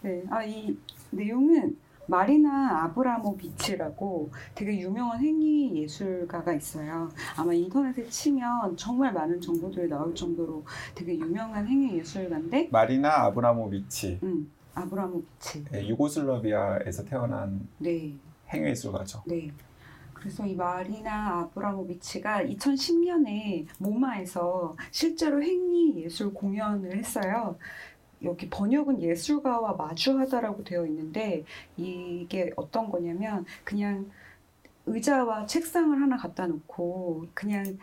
[0.01, 0.23] 네.
[0.29, 0.77] 아, 이
[1.11, 7.09] 내용은 마리나 아브라모비치라고 되게 유명한 행위 예술가가 있어요.
[7.37, 10.63] 아마 인터넷에 치면 정말 많은 정보들이 나올 정도로
[10.95, 14.19] 되게 유명한 행위 예술가인데, 마리나 아브라모비치.
[14.23, 15.65] 음, 아브라모비치.
[15.71, 18.15] 네, 유고슬라비아에서 태어난 네.
[18.51, 19.21] 행위 예술가죠.
[19.27, 19.51] 네.
[20.19, 27.57] 그래서 이 마리나 아브라모비치가 2010년에 모마에서 실제로 행위 예술 공연을 했어요.
[28.23, 31.45] 여기 번역은 예술가와 마주하다라고 되어 있는데
[31.77, 34.11] 이게 어떤 거냐면 그냥
[34.85, 37.77] 의자와 책상을 하나 갖다 놓고 그냥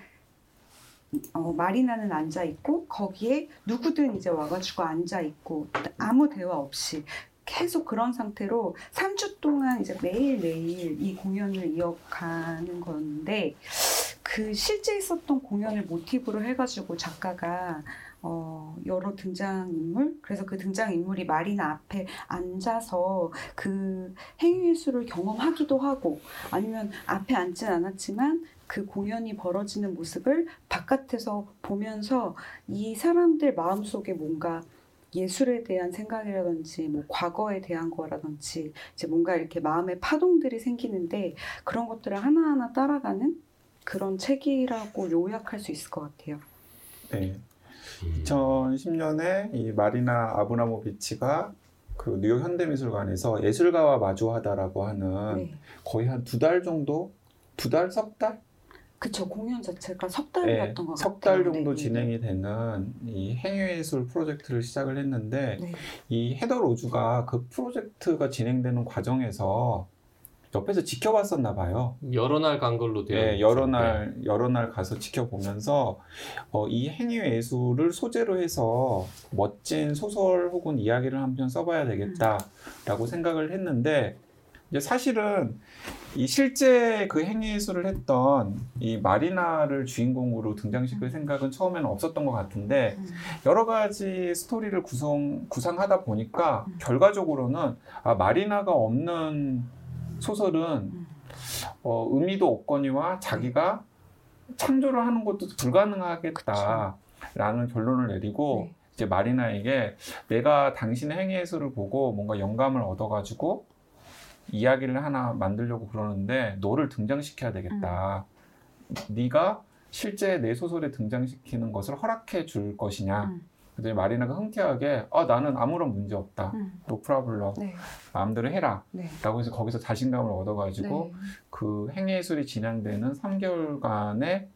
[1.33, 7.03] 어, 마리나는 앉아 있고 거기에 누구든 이제 와가지고 앉아 있고 아무 대화 없이
[7.47, 13.55] 계속 그런 상태로 3주 동안 이제 매일매일 이 공연을 이어가는 건데
[14.23, 17.83] 그 실제 있었던 공연을 모티브로 해가지고 작가가
[18.21, 27.35] 어, 여러 등장인물 그래서 그 등장인물이 마리나 앞에 앉아서 그 행위예술을 경험하기도 하고 아니면 앞에
[27.35, 32.35] 앉진 않았지만 그 공연이 벌어지는 모습을 바깥에서 보면서
[32.67, 34.63] 이 사람들 마음속에 뭔가
[35.17, 42.17] 예술에 대한 생각이라든지 뭐 과거에 대한 거라든지 이제 뭔가 이렇게 마음의 파동들이 생기는데 그런 것들을
[42.17, 43.37] 하나하나 따라가는
[43.85, 46.39] 그런 책이라고 요약할 수 있을 것 같아요.
[47.11, 47.39] 네.
[48.03, 48.23] 음.
[48.25, 51.53] 2010년에 이 마리나 아브라모비치가
[51.97, 55.55] 그 뉴욕 현대미술관에서 예술가와 마주하다라고 하는 네.
[55.85, 57.13] 거의 한 두 달 정도,
[57.57, 58.41] 두 달, 석 달?
[58.99, 60.97] 그쵸 공연 자체가 석 네, 달이었던 것 같아요.
[60.97, 65.73] 석달 정도 네, 네, 진행이 되는 이 행위예술 프로젝트를 시작을 했는데 네.
[66.09, 69.87] 이 헤더 로즈가 그 프로젝트가 진행되는 과정에서
[70.55, 71.97] 옆에서 지켜봤었나 봐요.
[72.15, 73.41] 여러 날 간 걸로 되어 네.
[73.41, 76.01] 여러 날 여러 날 가서 지켜보면서
[76.51, 83.53] 어, 이 행위 예술을 소재로 해서 멋진 소설 혹은 이야기를 한 편 써봐야 되겠다라고 생각을
[83.53, 84.17] 했는데
[84.71, 85.59] 이제 사실은
[86.17, 92.97] 이 실제 그 행위 예술을 했던 이 마리나를 주인공으로 등장시킬 생각은 처음에는 없었던 것 같은데
[92.99, 93.07] 음.
[93.45, 96.79] 여러 가지 스토리를 구성 구상하다 보니까 음.
[96.81, 99.63] 결과적으로는 아 마리나가 없는
[100.19, 101.07] 소설은 음.
[101.83, 103.85] 어, 의미도 없거니와 자기가
[104.57, 108.75] 창조를 하는 것도 불가능하겠다라는 결론을 내리고 네.
[108.95, 109.97] 이제 마리나에게
[110.29, 113.67] 내가 당신의 행위예술을 보고 뭔가 영감을 얻어가지고
[114.57, 118.25] 이야기를 하나 만들려고 그러는데 너를 등장시켜야 되겠다.
[119.09, 123.25] 네가 실제 내 소설에 등장시키는 것을 허락해 줄 것이냐.
[123.25, 123.47] 음.
[123.77, 126.53] 그랬더니 마리나가 흔쾌하게 아 나는 아무런 문제 없다.
[126.55, 126.81] 음.
[126.87, 127.55] 노 프라블럼.
[127.59, 127.75] 네.
[128.13, 128.83] 마음대로 해라.
[128.91, 129.09] 네.
[129.23, 131.21] 라고 해서 거기서 자신감을 얻어가지고 네.
[131.51, 134.47] 그 행위예술이 진행되는 3개월간의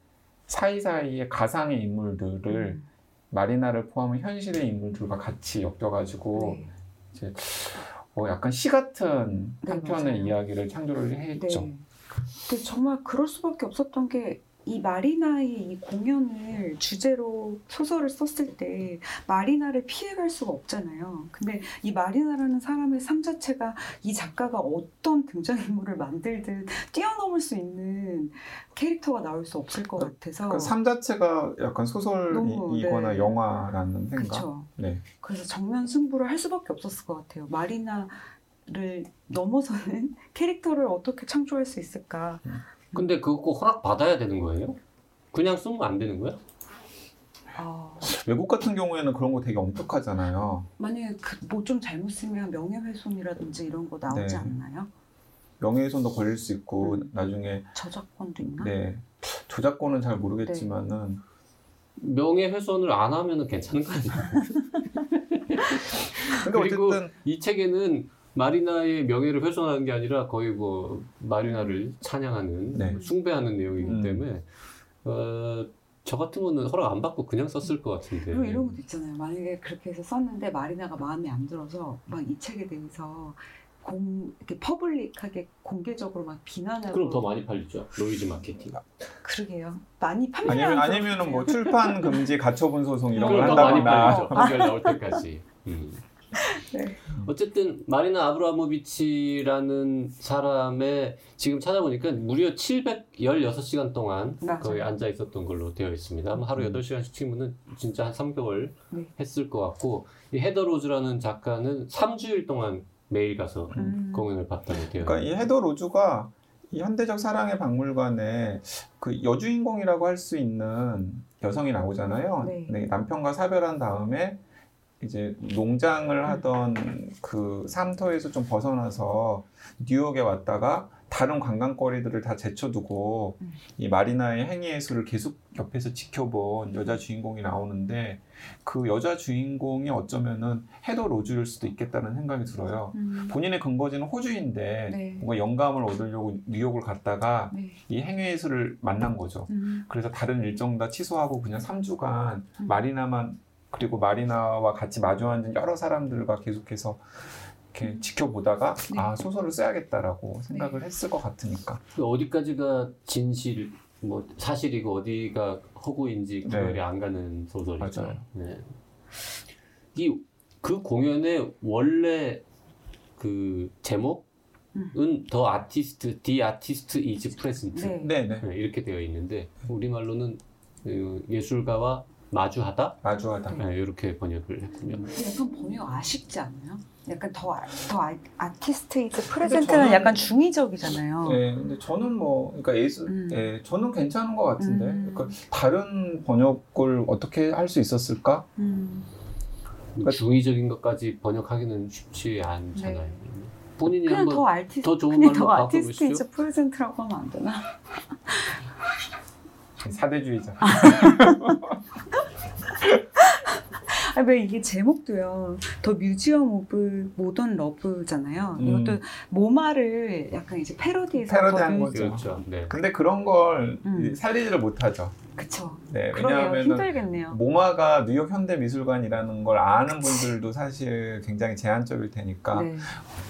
[0.47, 2.87] 사이사이의 가상의 인물들을 음.
[3.31, 6.69] 마리나를 포함한 현실의 인물들과 같이 엮여가지고 네.
[7.13, 7.33] 이제
[8.15, 10.27] 어, 약간 시 같은 네, 한편의 맞아요.
[10.27, 11.61] 이야기를 창조를 했죠.
[11.63, 11.77] 네.
[12.49, 19.85] 근데 정말 그럴 수밖에 없었던 게 이 마리나의 이 공연을 주제로 소설을 썼을 때 마리나를
[19.87, 21.29] 피해갈 수가 없잖아요.
[21.33, 28.31] 근데 이 마리나라는 사람의 삶 자체가 이 작가가 어떤 등장인물을 만들든 뛰어넘을 수 있는
[28.75, 33.19] 캐릭터가 나올 수 없을 것 같아서 그러니까 삶 자체가 약간 소설이거나 네.
[33.19, 34.17] 영화라는 생각.
[34.17, 34.65] 그렇죠.
[34.77, 35.01] 네.
[35.21, 37.47] 그래서 정면 승부를 할 수밖에 없었을 것 같아요.
[37.51, 42.41] 마리나를 넘어서는 캐릭터를 어떻게 창조할 수 있을까?
[42.95, 44.75] 근데 그거 꼭 허락 받아야 되는 거예요?
[45.33, 46.37] 그냥 쓰면 안 되는 거야?
[47.57, 47.95] 아,
[48.27, 50.65] 외국 같은 경우에는 그런 거 되게 엄격하잖아요.
[50.79, 51.17] 만약에
[51.49, 54.37] 뭐 좀 잘못 쓰면 명예훼손이라든지 이런 거 나오지 네.
[54.37, 54.87] 않나요?
[55.59, 57.11] 명예훼손도 걸릴 수 있고 음.
[57.13, 58.65] 나중에 저작권도 있나?
[58.65, 58.97] 네
[59.49, 61.21] 저작권은 잘 모르겠지만은
[61.97, 64.31] 명예훼손을 안 하면 괜찮은 거 아니야?
[66.45, 72.97] 그러니까 그리고 어쨌든 이 책에는 마리나의 명예를 훼손하는 게 아니라 거의 뭐 마리나를 찬양하는 네.
[73.01, 74.01] 숭배하는 내용이기 음.
[74.03, 74.43] 때문에
[75.05, 75.67] 어,
[76.05, 78.25] 저 같은 거는 허락 안 받고 그냥 썼을 것 같은데.
[78.27, 79.17] 그리고 이런 것도 있잖아요.
[79.17, 83.35] 만약에 그렇게 해서 썼는데 마리나가 마음에 안 들어서 막 이 책에 대해서
[83.83, 87.87] 공 이렇게 public하게 공개적으로 막 비난하고 그럼 더 많이 팔리죠.
[87.99, 88.73] 노이즈 마케팅.
[89.23, 89.75] 그러게요.
[89.99, 91.45] 많이 판매하는 아니면 것 아니면은 뭐.
[91.47, 94.29] 출판 금지 가처분 소송 이런 걸 한다거나.
[94.29, 95.41] 판결 나올 때까지.
[95.67, 95.93] 음.
[96.75, 96.97] 네.
[97.27, 104.61] 어쨌든 마리나 아브라모비치라는 사람의 지금 찾아보니까 무려 716시간 동안 맞아요.
[104.61, 106.31] 거의 앉아 있었던 걸로 되어 있습니다.
[106.43, 106.73] 하루 음.
[106.73, 109.07] 8시간씩 치면은 진짜 한 3개월 네.
[109.19, 114.13] 했을 것 같고 이 헤더 로즈라는 작가는 3주일 동안 매일 가서 음.
[114.15, 116.31] 공연을 봤다고 되어 그러니까 이 헤더 로즈가
[116.73, 118.61] 이 현대적 사랑의 박물관에
[119.01, 122.45] 그 여주인공이라고 할 수 있는 여성이 나오잖아요.
[122.47, 122.67] 네.
[122.71, 124.39] 네, 남편과 사별한 다음에
[125.03, 129.45] 이제 농장을 하던 그 삶터에서 좀 벗어나서
[129.87, 133.53] 뉴욕에 왔다가 다른 관광거리들을 다 제쳐두고 음.
[133.79, 138.21] 이 마리나의 행위예술을 계속 옆에서 지켜본 여자 주인공이 나오는데
[138.63, 142.93] 그 여자 주인공이 어쩌면은 헤더 로즈일 수도 있겠다는 생각이 들어요.
[142.95, 143.27] 음.
[143.29, 145.17] 본인의 근거지는 호주인데 네.
[145.19, 147.73] 뭔가 영감을 얻으려고 뉴욕을 갔다가 네.
[147.89, 149.49] 이 행위예술을 만난 거죠.
[149.51, 149.85] 음.
[149.89, 152.69] 그래서 다른 일정 다 취소하고 그냥 3주간 음.
[152.69, 153.37] 마리나만
[153.71, 156.99] 그리고 마리나와 같이 마주 앉은 여러 사람들과 계속해서
[157.73, 159.01] 이렇게 지켜보다가 네.
[159.01, 166.43] 아 소설을 써야겠다라고 생각을 했을 것 같으니까 그 어디까지가 진실, 뭐 사실이고 어디가 허구인지 네.
[166.43, 168.03] 구별이 안 가는 소설이죠.
[168.03, 168.19] 맞아요.
[168.33, 168.61] 네.
[169.97, 172.43] 이그 공연의 원래
[173.17, 178.29] 그 제목은 The Artist, The Artist Is Present 네.
[178.55, 180.39] 이렇게 되어 있는데 우리말로는
[180.83, 184.93] 그 예술가와 마주하다 마주하다 네, 이렇게 번역을 했군요.
[184.95, 186.79] 약간 번역 아쉽지 않아요?
[187.09, 191.29] 약간 the, 아, the 아, artist is 근데 present는 저는- 약간 중의적이잖아요.
[191.31, 193.29] 네, 근데 저는 뭐, 그러니까 예술, 음.
[193.33, 195.11] 예, 저는 괜찮은 것 같은데, 음.
[195.13, 198.45] 그러니까 다른 번역을 어떻게 할 수 있었을까?
[198.59, 199.03] 음.
[199.95, 203.09] 그러니까- 중의적인 것까지 번역하기는 쉽지 않잖아요.
[203.79, 206.05] 본인이 그냥 한번 더 아티스트, 더 좋은 그냥 말로 the artist 바꿔보시죠.
[206.05, 207.53] is present라고 하면 안 되나?
[209.89, 210.55] 사대주의자.
[210.61, 210.67] 아,
[214.27, 215.57] 왜 이게 제목도요.
[215.83, 218.59] The Museum of Modern Love잖아요.
[218.61, 218.67] 음.
[218.67, 222.05] 이것도 모마를 약간 이제 패러디해서 패러디한 거죠.
[222.05, 222.43] 그렇죠.
[222.47, 222.67] 네.
[222.69, 224.15] 근데 그런 걸 음.
[224.15, 225.11] 살리지를 못하죠.
[225.37, 225.77] 그쵸.
[225.91, 226.13] 네.
[226.15, 227.35] 왜냐하면 힘들겠네요.
[227.35, 232.77] 모마가 뉴욕 현대 미술관이라는 걸 아는 분들도 사실 굉장히 제한적일 테니까 네.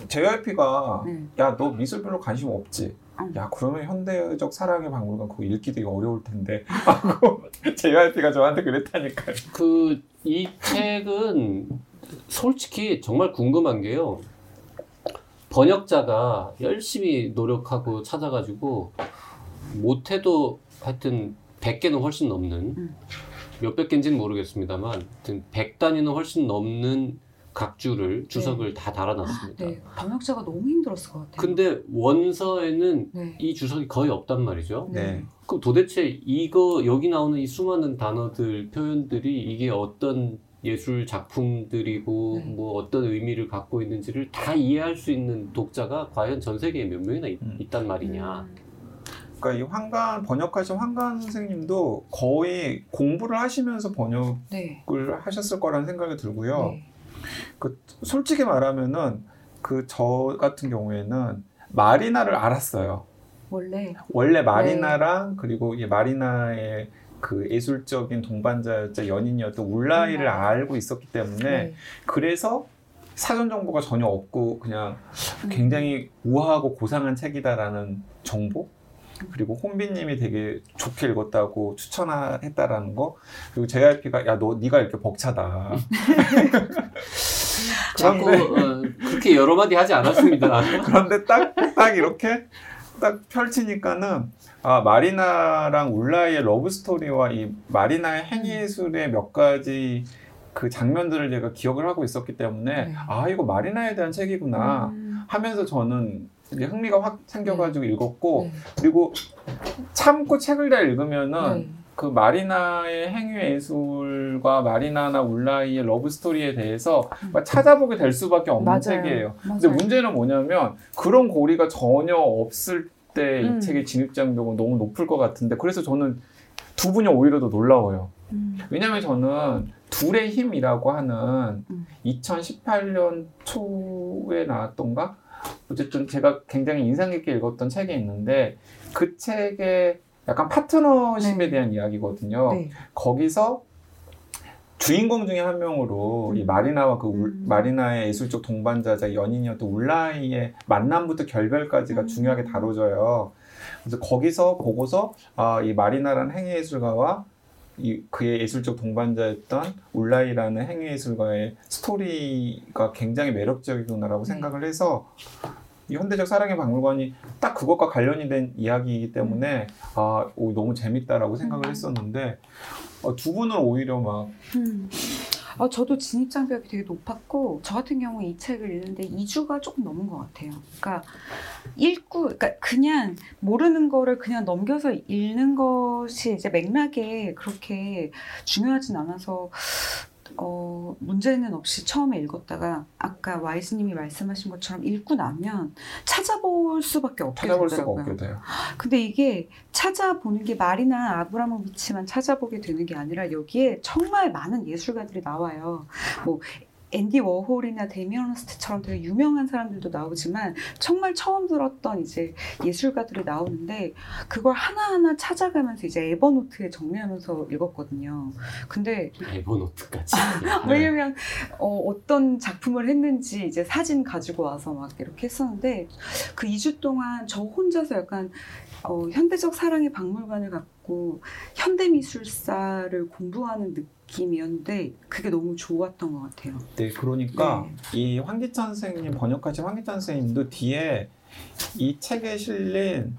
[0.09, 1.23] JYP가 네.
[1.39, 2.97] 야너 미술 별로 관심 없지?
[3.21, 3.35] 음.
[3.37, 7.43] 야 그러면 현대적 사랑의 박물관 그거 읽기 되게 어려울 텐데 하고
[7.77, 9.35] JYP가 저한테 그랬다니까요.
[9.53, 11.69] 그 이 책은
[12.29, 14.21] 솔직히 정말 궁금한 게요.
[15.49, 18.93] 번역자가 열심히 노력하고 찾아가지고
[19.75, 22.97] 못해도 하여튼 100개는 훨씬 넘는 음.
[23.61, 27.19] 몇백 개인지는 모르겠습니다만 하여튼 100단위는 훨씬 넘는
[27.53, 29.65] 각주를 주석을 다 달아놨습니다.
[29.65, 29.81] 네.
[29.97, 31.37] 번역자가 너무 힘들었을 것 같아요.
[31.37, 33.37] 근데 원서에는 네.
[33.39, 34.91] 이 주석이 거의 없단 말이죠.
[34.93, 35.25] 네.
[35.47, 42.51] 그럼 도대체 이거 여기 나오는 이 수많은 단어들 표현들이 이게 어떤 예술 작품들이고 네.
[42.53, 47.29] 뭐 어떤 의미를 갖고 있는지를 다 이해할 수 있는 독자가 과연 전 세계에 몇 명이나
[47.29, 47.59] 있, 음.
[47.71, 48.41] 단 말이냐.
[48.43, 48.71] 음.
[49.41, 54.85] 그러니까 이 황간 번역하신 황간 선생님도 거의 공부를 하시면서 번역을 네.
[55.21, 56.75] 하셨을 거라는 생각이 들고요.
[57.21, 57.71] 네.
[58.03, 59.25] 솔직히 말하면은
[59.63, 63.05] 그 저 같은 경우에는 마리나를 알았어요.
[63.51, 66.89] 원래 원래 마리나랑 그리고 이 마리나의
[67.21, 70.33] 그 예술적인 동반자였자 연인이었던 울라이를 음.
[70.33, 71.75] 알고 있었기 때문에 네.
[72.07, 72.67] 그래서
[73.15, 74.97] 사전 정보가 전혀 없고 그냥
[75.45, 75.49] 음.
[75.51, 78.69] 굉장히 우아하고 고상한 책이다라는 정보
[79.33, 83.17] 그리고 혼비님이 되게 좋게 읽었다고 추천했다라는 거
[83.53, 85.73] 그리고 JYP가 야 너 네가 이렇게 벅차다
[87.97, 90.61] 자꾸 어, 그렇게 여러 마디 하지 않았습니다.
[90.85, 92.47] 그런데 딱 딱 이렇게
[93.01, 94.31] 딱 펼치니까는
[94.63, 100.05] 아 마리나랑 울라이의 러브 스토리와 이 마리나의 행위예술의 몇 가지
[100.53, 102.95] 그 장면들을 제가 기억을 하고 있었기 때문에 네.
[103.09, 105.23] 아 이거 마리나에 대한 책이구나 음.
[105.29, 108.53] 하면서 저는 흥미가 확 생겨가지고 읽었고 네.
[108.81, 109.13] 그리고
[109.93, 111.69] 참고 책을 다 읽으면은 네.
[112.01, 117.31] 그 마리나의 행위 예술과 마리나나 울라이의 러브 스토리에 대해서 음.
[117.33, 118.81] 막 찾아보게 될 수밖에 없는 맞아요.
[118.81, 119.35] 책이에요.
[119.43, 119.77] 근데 맞아요.
[119.77, 123.61] 문제는 뭐냐면 그런 고리가 전혀 없을 때이 음.
[123.61, 126.21] 책의 진입 장벽은 너무 높을 것 같은데 그래서 저는
[126.75, 128.11] 두 분이 오히려 더 놀라워요.
[128.33, 128.57] 음.
[128.71, 131.87] 왜냐면 저는 둘의 힘이라고 하는 음.
[132.07, 135.17] 2018년 초에 나왔던가
[135.71, 138.59] 어쨌든 제가 굉장히 인상 깊게 읽었던 책이 있는데
[138.93, 141.51] 그 책의 약간 파트너십에 네.
[141.51, 142.53] 대한 이야기거든요.
[142.53, 142.71] 네.
[142.95, 143.63] 거기서
[144.79, 147.45] 주인공 중에 한 명으로 이 마리나와 그 울- 음.
[147.47, 152.07] 마리나의 예술적 동반자자 연인이었던 울라이의 만남부터 결별까지가 음.
[152.07, 153.33] 중요하게 다뤄져요.
[153.83, 157.25] 그래서 거기서 보고서 아, 이 마리나라는 행위예술가와
[157.83, 164.33] 이 그의 예술적 동반자였던 울라이라는 행위예술가의 스토리가 굉장히 매력적이구나라고 네.
[164.33, 165.11] 생각을 해서
[165.89, 169.67] 이 현대적 사랑의 박물관이 딱 그것과 관련이 된 이야기이기 때문에
[169.97, 171.71] 아 오, 너무 재밌다라고 생각을 음.
[171.71, 172.39] 했었는데
[173.03, 174.89] 어, 두 분은 오히려 막 음.
[175.59, 180.07] 아, 저도 진입 장벽이 되게 높았고, 저 같은 경우 이 책을 읽는데 2주가 조금 넘은
[180.07, 180.53] 것 같아요.
[180.81, 181.03] 그러니까,
[181.77, 188.11] 읽고, 그러니까 그냥 모르는 거를 그냥 넘겨서 읽는 것이 이제 맥락에 그렇게
[188.45, 189.51] 중요하진 않아서,
[190.37, 197.69] 어, 문제는 없이 처음에 읽었다가, 아까 와이스님이 말씀하신 것처럼 읽고 나면 찾아볼 수밖에 없게 찾아볼
[197.69, 198.03] 수가 되더라고요.
[198.03, 198.41] 없게 돼요.
[198.77, 205.87] 근데 이게 찾아보는 게 말이나 아브라모비치만 찾아보게 되는 게 아니라 여기에 정말 많은 예술가들이 나와요.
[206.25, 206.41] 뭐
[206.93, 213.95] 앤디 워홀이나 데미언 스트처럼 되게 유명한 사람들도 나오지만 정말 처음 들었던 이제 예술가들이 나오는데
[214.29, 218.33] 그걸 하나하나 찾아가면서 이제 에버노트에 정리하면서 읽었거든요.
[218.69, 220.17] 근데 에버노트까지.
[220.43, 220.51] 네.
[220.69, 221.15] 왜냐면
[221.59, 225.89] 어, 떤 작품을 했는지 이제 사진 가지고 와서 막 이렇게 했었는데
[226.35, 228.31] 그 2주 동안 저 혼자서 약간
[228.83, 231.23] 어, 현대적 사랑의 박물관을 갖고
[231.55, 236.59] 현대미술사를 공부하는 느낌 이었는데 그게 너무 좋았던 것 같아요.
[236.77, 237.99] 네, 그러니까 네.
[237.99, 241.09] 이 황기찬 선생님 번역하신 황기찬 선생님도 뒤에
[241.77, 243.17] 이 책에 실린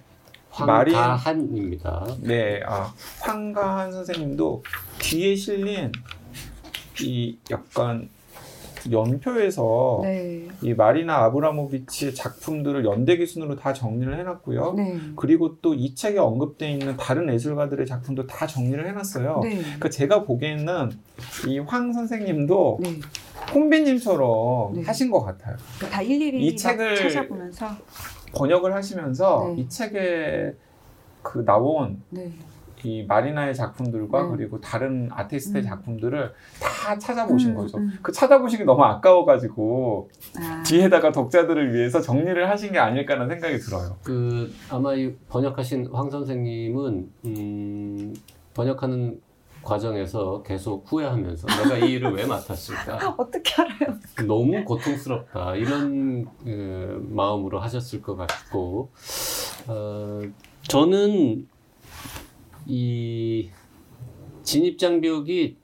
[0.49, 2.17] 황가한입니다.
[2.19, 4.63] 네, 아, 황가한 선생님도
[4.99, 5.91] 뒤에 실린
[7.01, 8.09] 이 약간
[8.89, 10.47] 연표에서 네.
[10.61, 14.73] 이 마리나 아브라모비치의 작품들을 연대 기 순으로 다 정리를 해놨고요.
[14.77, 14.97] 네.
[15.15, 19.39] 그리고 또 이 책에 언급되어 있는 다른 예술가들의 작품도 다 정리를 해놨어요.
[19.43, 19.57] 네.
[19.61, 20.91] 그러니까 제가 보기에는
[21.47, 22.99] 이 황 선생님도 네.
[23.53, 24.81] 홍비님처럼 네.
[24.83, 25.55] 하신 것 같아요.
[25.91, 27.67] 다 일일이 이막 책을 찾아보면서
[28.33, 29.61] 번역을 하시면서 네.
[29.61, 30.53] 이 책에
[31.21, 32.31] 그 나온 네.
[32.83, 34.29] 이 마리나의 작품들과 네.
[34.29, 35.67] 그리고 다른 아티스트의 음.
[35.67, 37.77] 작품들을 다 찾아보신 음, 거죠.
[37.77, 37.91] 음.
[38.01, 43.97] 그 찾아보시기 너무 아까워가지고 아, 뒤에다가 독자들을 위해서 정리를 하신 게 아닐까라는 생각이 들어요.
[44.03, 48.13] 그 아마 이 번역하신 황 선생님은 음,
[48.53, 49.21] 번역하는
[49.63, 53.13] 과정에서 계속 후회하면서 내가 이 일을 왜 맡았을까?
[53.17, 53.99] 어떻게 알아요?
[54.27, 58.89] 너무 고통스럽다 이런 그, 마음으로 하셨을 것 같고
[59.67, 60.21] 어,
[60.63, 61.47] 저는
[62.65, 63.49] 이
[64.43, 65.57] 진입 장벽이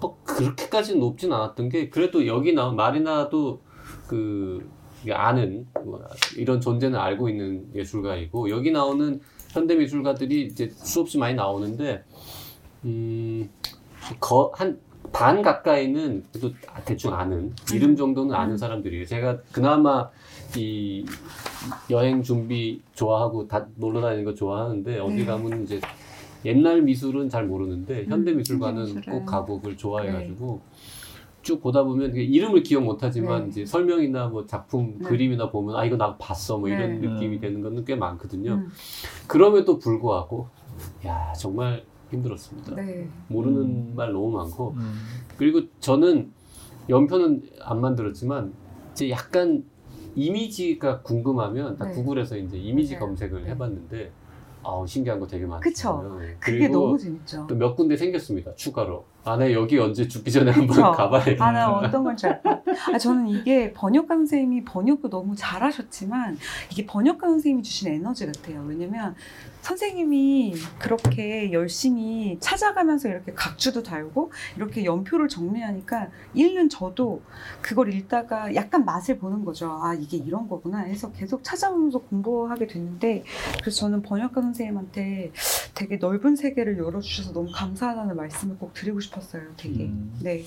[0.00, 3.60] 뭐 그렇게까지 높진 않았던 게 그래도 여기 나온 마리나도
[4.06, 4.68] 그
[5.10, 6.04] 아는 뭐
[6.36, 12.04] 이런 존재는 알고 있는 예술가이고 여기 나오는 현대 미술가들이 이제 수없이 많이 나오는데
[12.84, 13.48] 음한
[15.18, 16.54] 반 가까이는 그래도
[16.84, 18.56] 대충 아는 이름 정도는 아는 음.
[18.56, 19.04] 사람들이에요.
[19.04, 20.08] 제가 그나마
[20.56, 21.04] 이
[21.90, 25.24] 여행 준비 좋아하고 다 놀러 다니는 거 좋아하는데 어디 네.
[25.24, 25.80] 가면 이제
[26.44, 29.18] 옛날 미술은 잘 모르는데 현대 음, 미술관은 현대 미술은.
[29.18, 30.60] 꼭 가고 그걸 좋아해가지고
[31.42, 33.48] 쭉 보다 보면 이름을 기억 못하지만 네.
[33.48, 35.08] 이제 설명이나 뭐 작품 네.
[35.08, 37.08] 그림이나 보면 아 이거 나 봤어 뭐 이런 네.
[37.08, 37.40] 느낌이 음.
[37.40, 38.52] 되는 거는 꽤 많거든요.
[38.52, 38.68] 음,
[39.26, 40.46] 그럼에도 불구하고
[41.04, 42.74] 야 정말 힘들었습니다.
[42.74, 43.08] 네.
[43.28, 43.92] 모르는 음.
[43.94, 44.74] 말 너무 많고
[45.36, 46.32] 그리고 저는
[46.88, 48.52] 연표는 안 만들었지만
[48.92, 49.64] 이제 약간
[50.14, 51.92] 이미지가 궁금하면 다 네.
[51.92, 53.06] 구글에서 이제 이미지 맞아요.
[53.06, 53.50] 검색을 네.
[53.50, 54.10] 해봤는데
[54.64, 55.46] 아, 신기한 거 되게.
[55.60, 56.18] 그쵸.
[56.40, 57.46] 그게 너무 재밌죠.
[57.46, 58.54] 또 몇 군데 생겼습니다.
[58.56, 59.04] 추가로.
[59.24, 60.90] 아, 네, 여기 언제 죽기 전에 한번 그쵸.
[60.92, 61.46] 가봐야겠다.
[61.46, 62.42] 아, 나 어떤 건지 알.
[62.92, 66.36] 아, 저는 이게 번역가 선생님이 번역도 너무 잘하셨지만
[66.72, 68.64] 이게 번역가 선생님이 주신 에너지 같아요.
[68.66, 69.14] 왜냐면
[69.68, 77.20] 선생님이 그렇게 열심히 찾아가면서 이렇게 각주도 달고 이렇게 연표를 정리하니까 읽는 저도
[77.60, 79.78] 그걸 읽다가 약간 맛을 보는 거죠.
[79.82, 83.24] 아, 이게 이런 거구나 해서 계속 찾아보면서 공부하게 됐는데
[83.60, 85.32] 그래서 저는 번역가 선생님한테
[85.74, 89.42] 되게 넓은 세계를 열어주셔서 너무 감사하다는 말씀을 꼭 드리고 싶었어요.
[89.58, 89.84] 되게.
[89.84, 90.18] 음.
[90.22, 90.44] 네.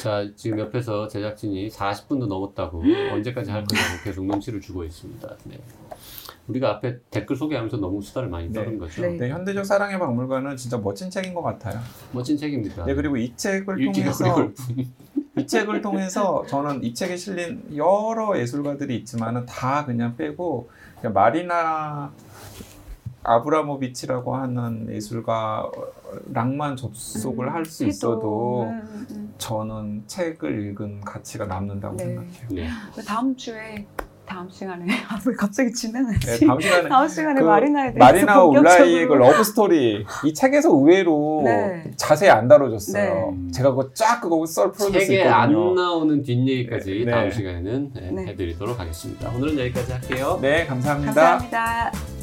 [0.00, 2.82] 자, 지금 옆에서 제작진이 40분도 넘었다고
[3.12, 5.36] 언제까지 할 거냐고 계속 눈치를 주고 있습니다.
[5.44, 5.60] 네.
[6.48, 8.52] 우리가 앞에 댓글 소개하면서 너무 수다를 많이 네.
[8.52, 9.02] 떠는 거죠.
[9.02, 9.16] 네.
[9.16, 11.80] 네, 현대적 사랑의 박물관은 진짜 멋진 책인 것 같아요.
[12.12, 12.84] 멋진 책입니다.
[12.84, 14.50] 네, 그리고 이 책을 통해서.
[15.38, 20.68] 이 책을 통해서 저는 이 책에 실린 여러 예술가들이 있지만은 다 그냥 빼고
[21.00, 22.12] 그냥 마리나
[23.22, 29.34] 아브라모비치라고 하는 예술가랑만 접속을 할수 음, 있어도 음, 음.
[29.38, 32.04] 저는 책을 읽은 가치가 남는다고 네.
[32.04, 32.48] 생각해요.
[32.50, 32.68] 네.
[32.94, 33.86] 그 다음 주에
[34.32, 36.46] 다음 시간에 아, 왜 갑자기 네, 진행하지?
[36.46, 40.70] 다음 시간에 다음 시간에 그 마리나에 대해서 마리나 울라이의 그 본격적으로 러브 스토리 이 책에서
[40.70, 41.90] 의외로 네.
[41.96, 43.34] 자세히 안 다뤄졌어요.
[43.36, 43.52] 네.
[43.52, 45.74] 제가 그거 쫙 그거 썰 풀어줄 수 책에 안 있거든요.
[45.74, 47.10] 나오는 뒷얘기까지 네.
[47.10, 48.26] 다음 시간에는 네, 네.
[48.28, 49.28] 해드리도록 하겠습니다.
[49.36, 50.38] 오늘은 여기까지 할게요.
[50.40, 51.12] 네, 감사합니다.
[51.12, 52.21] 감사합니다.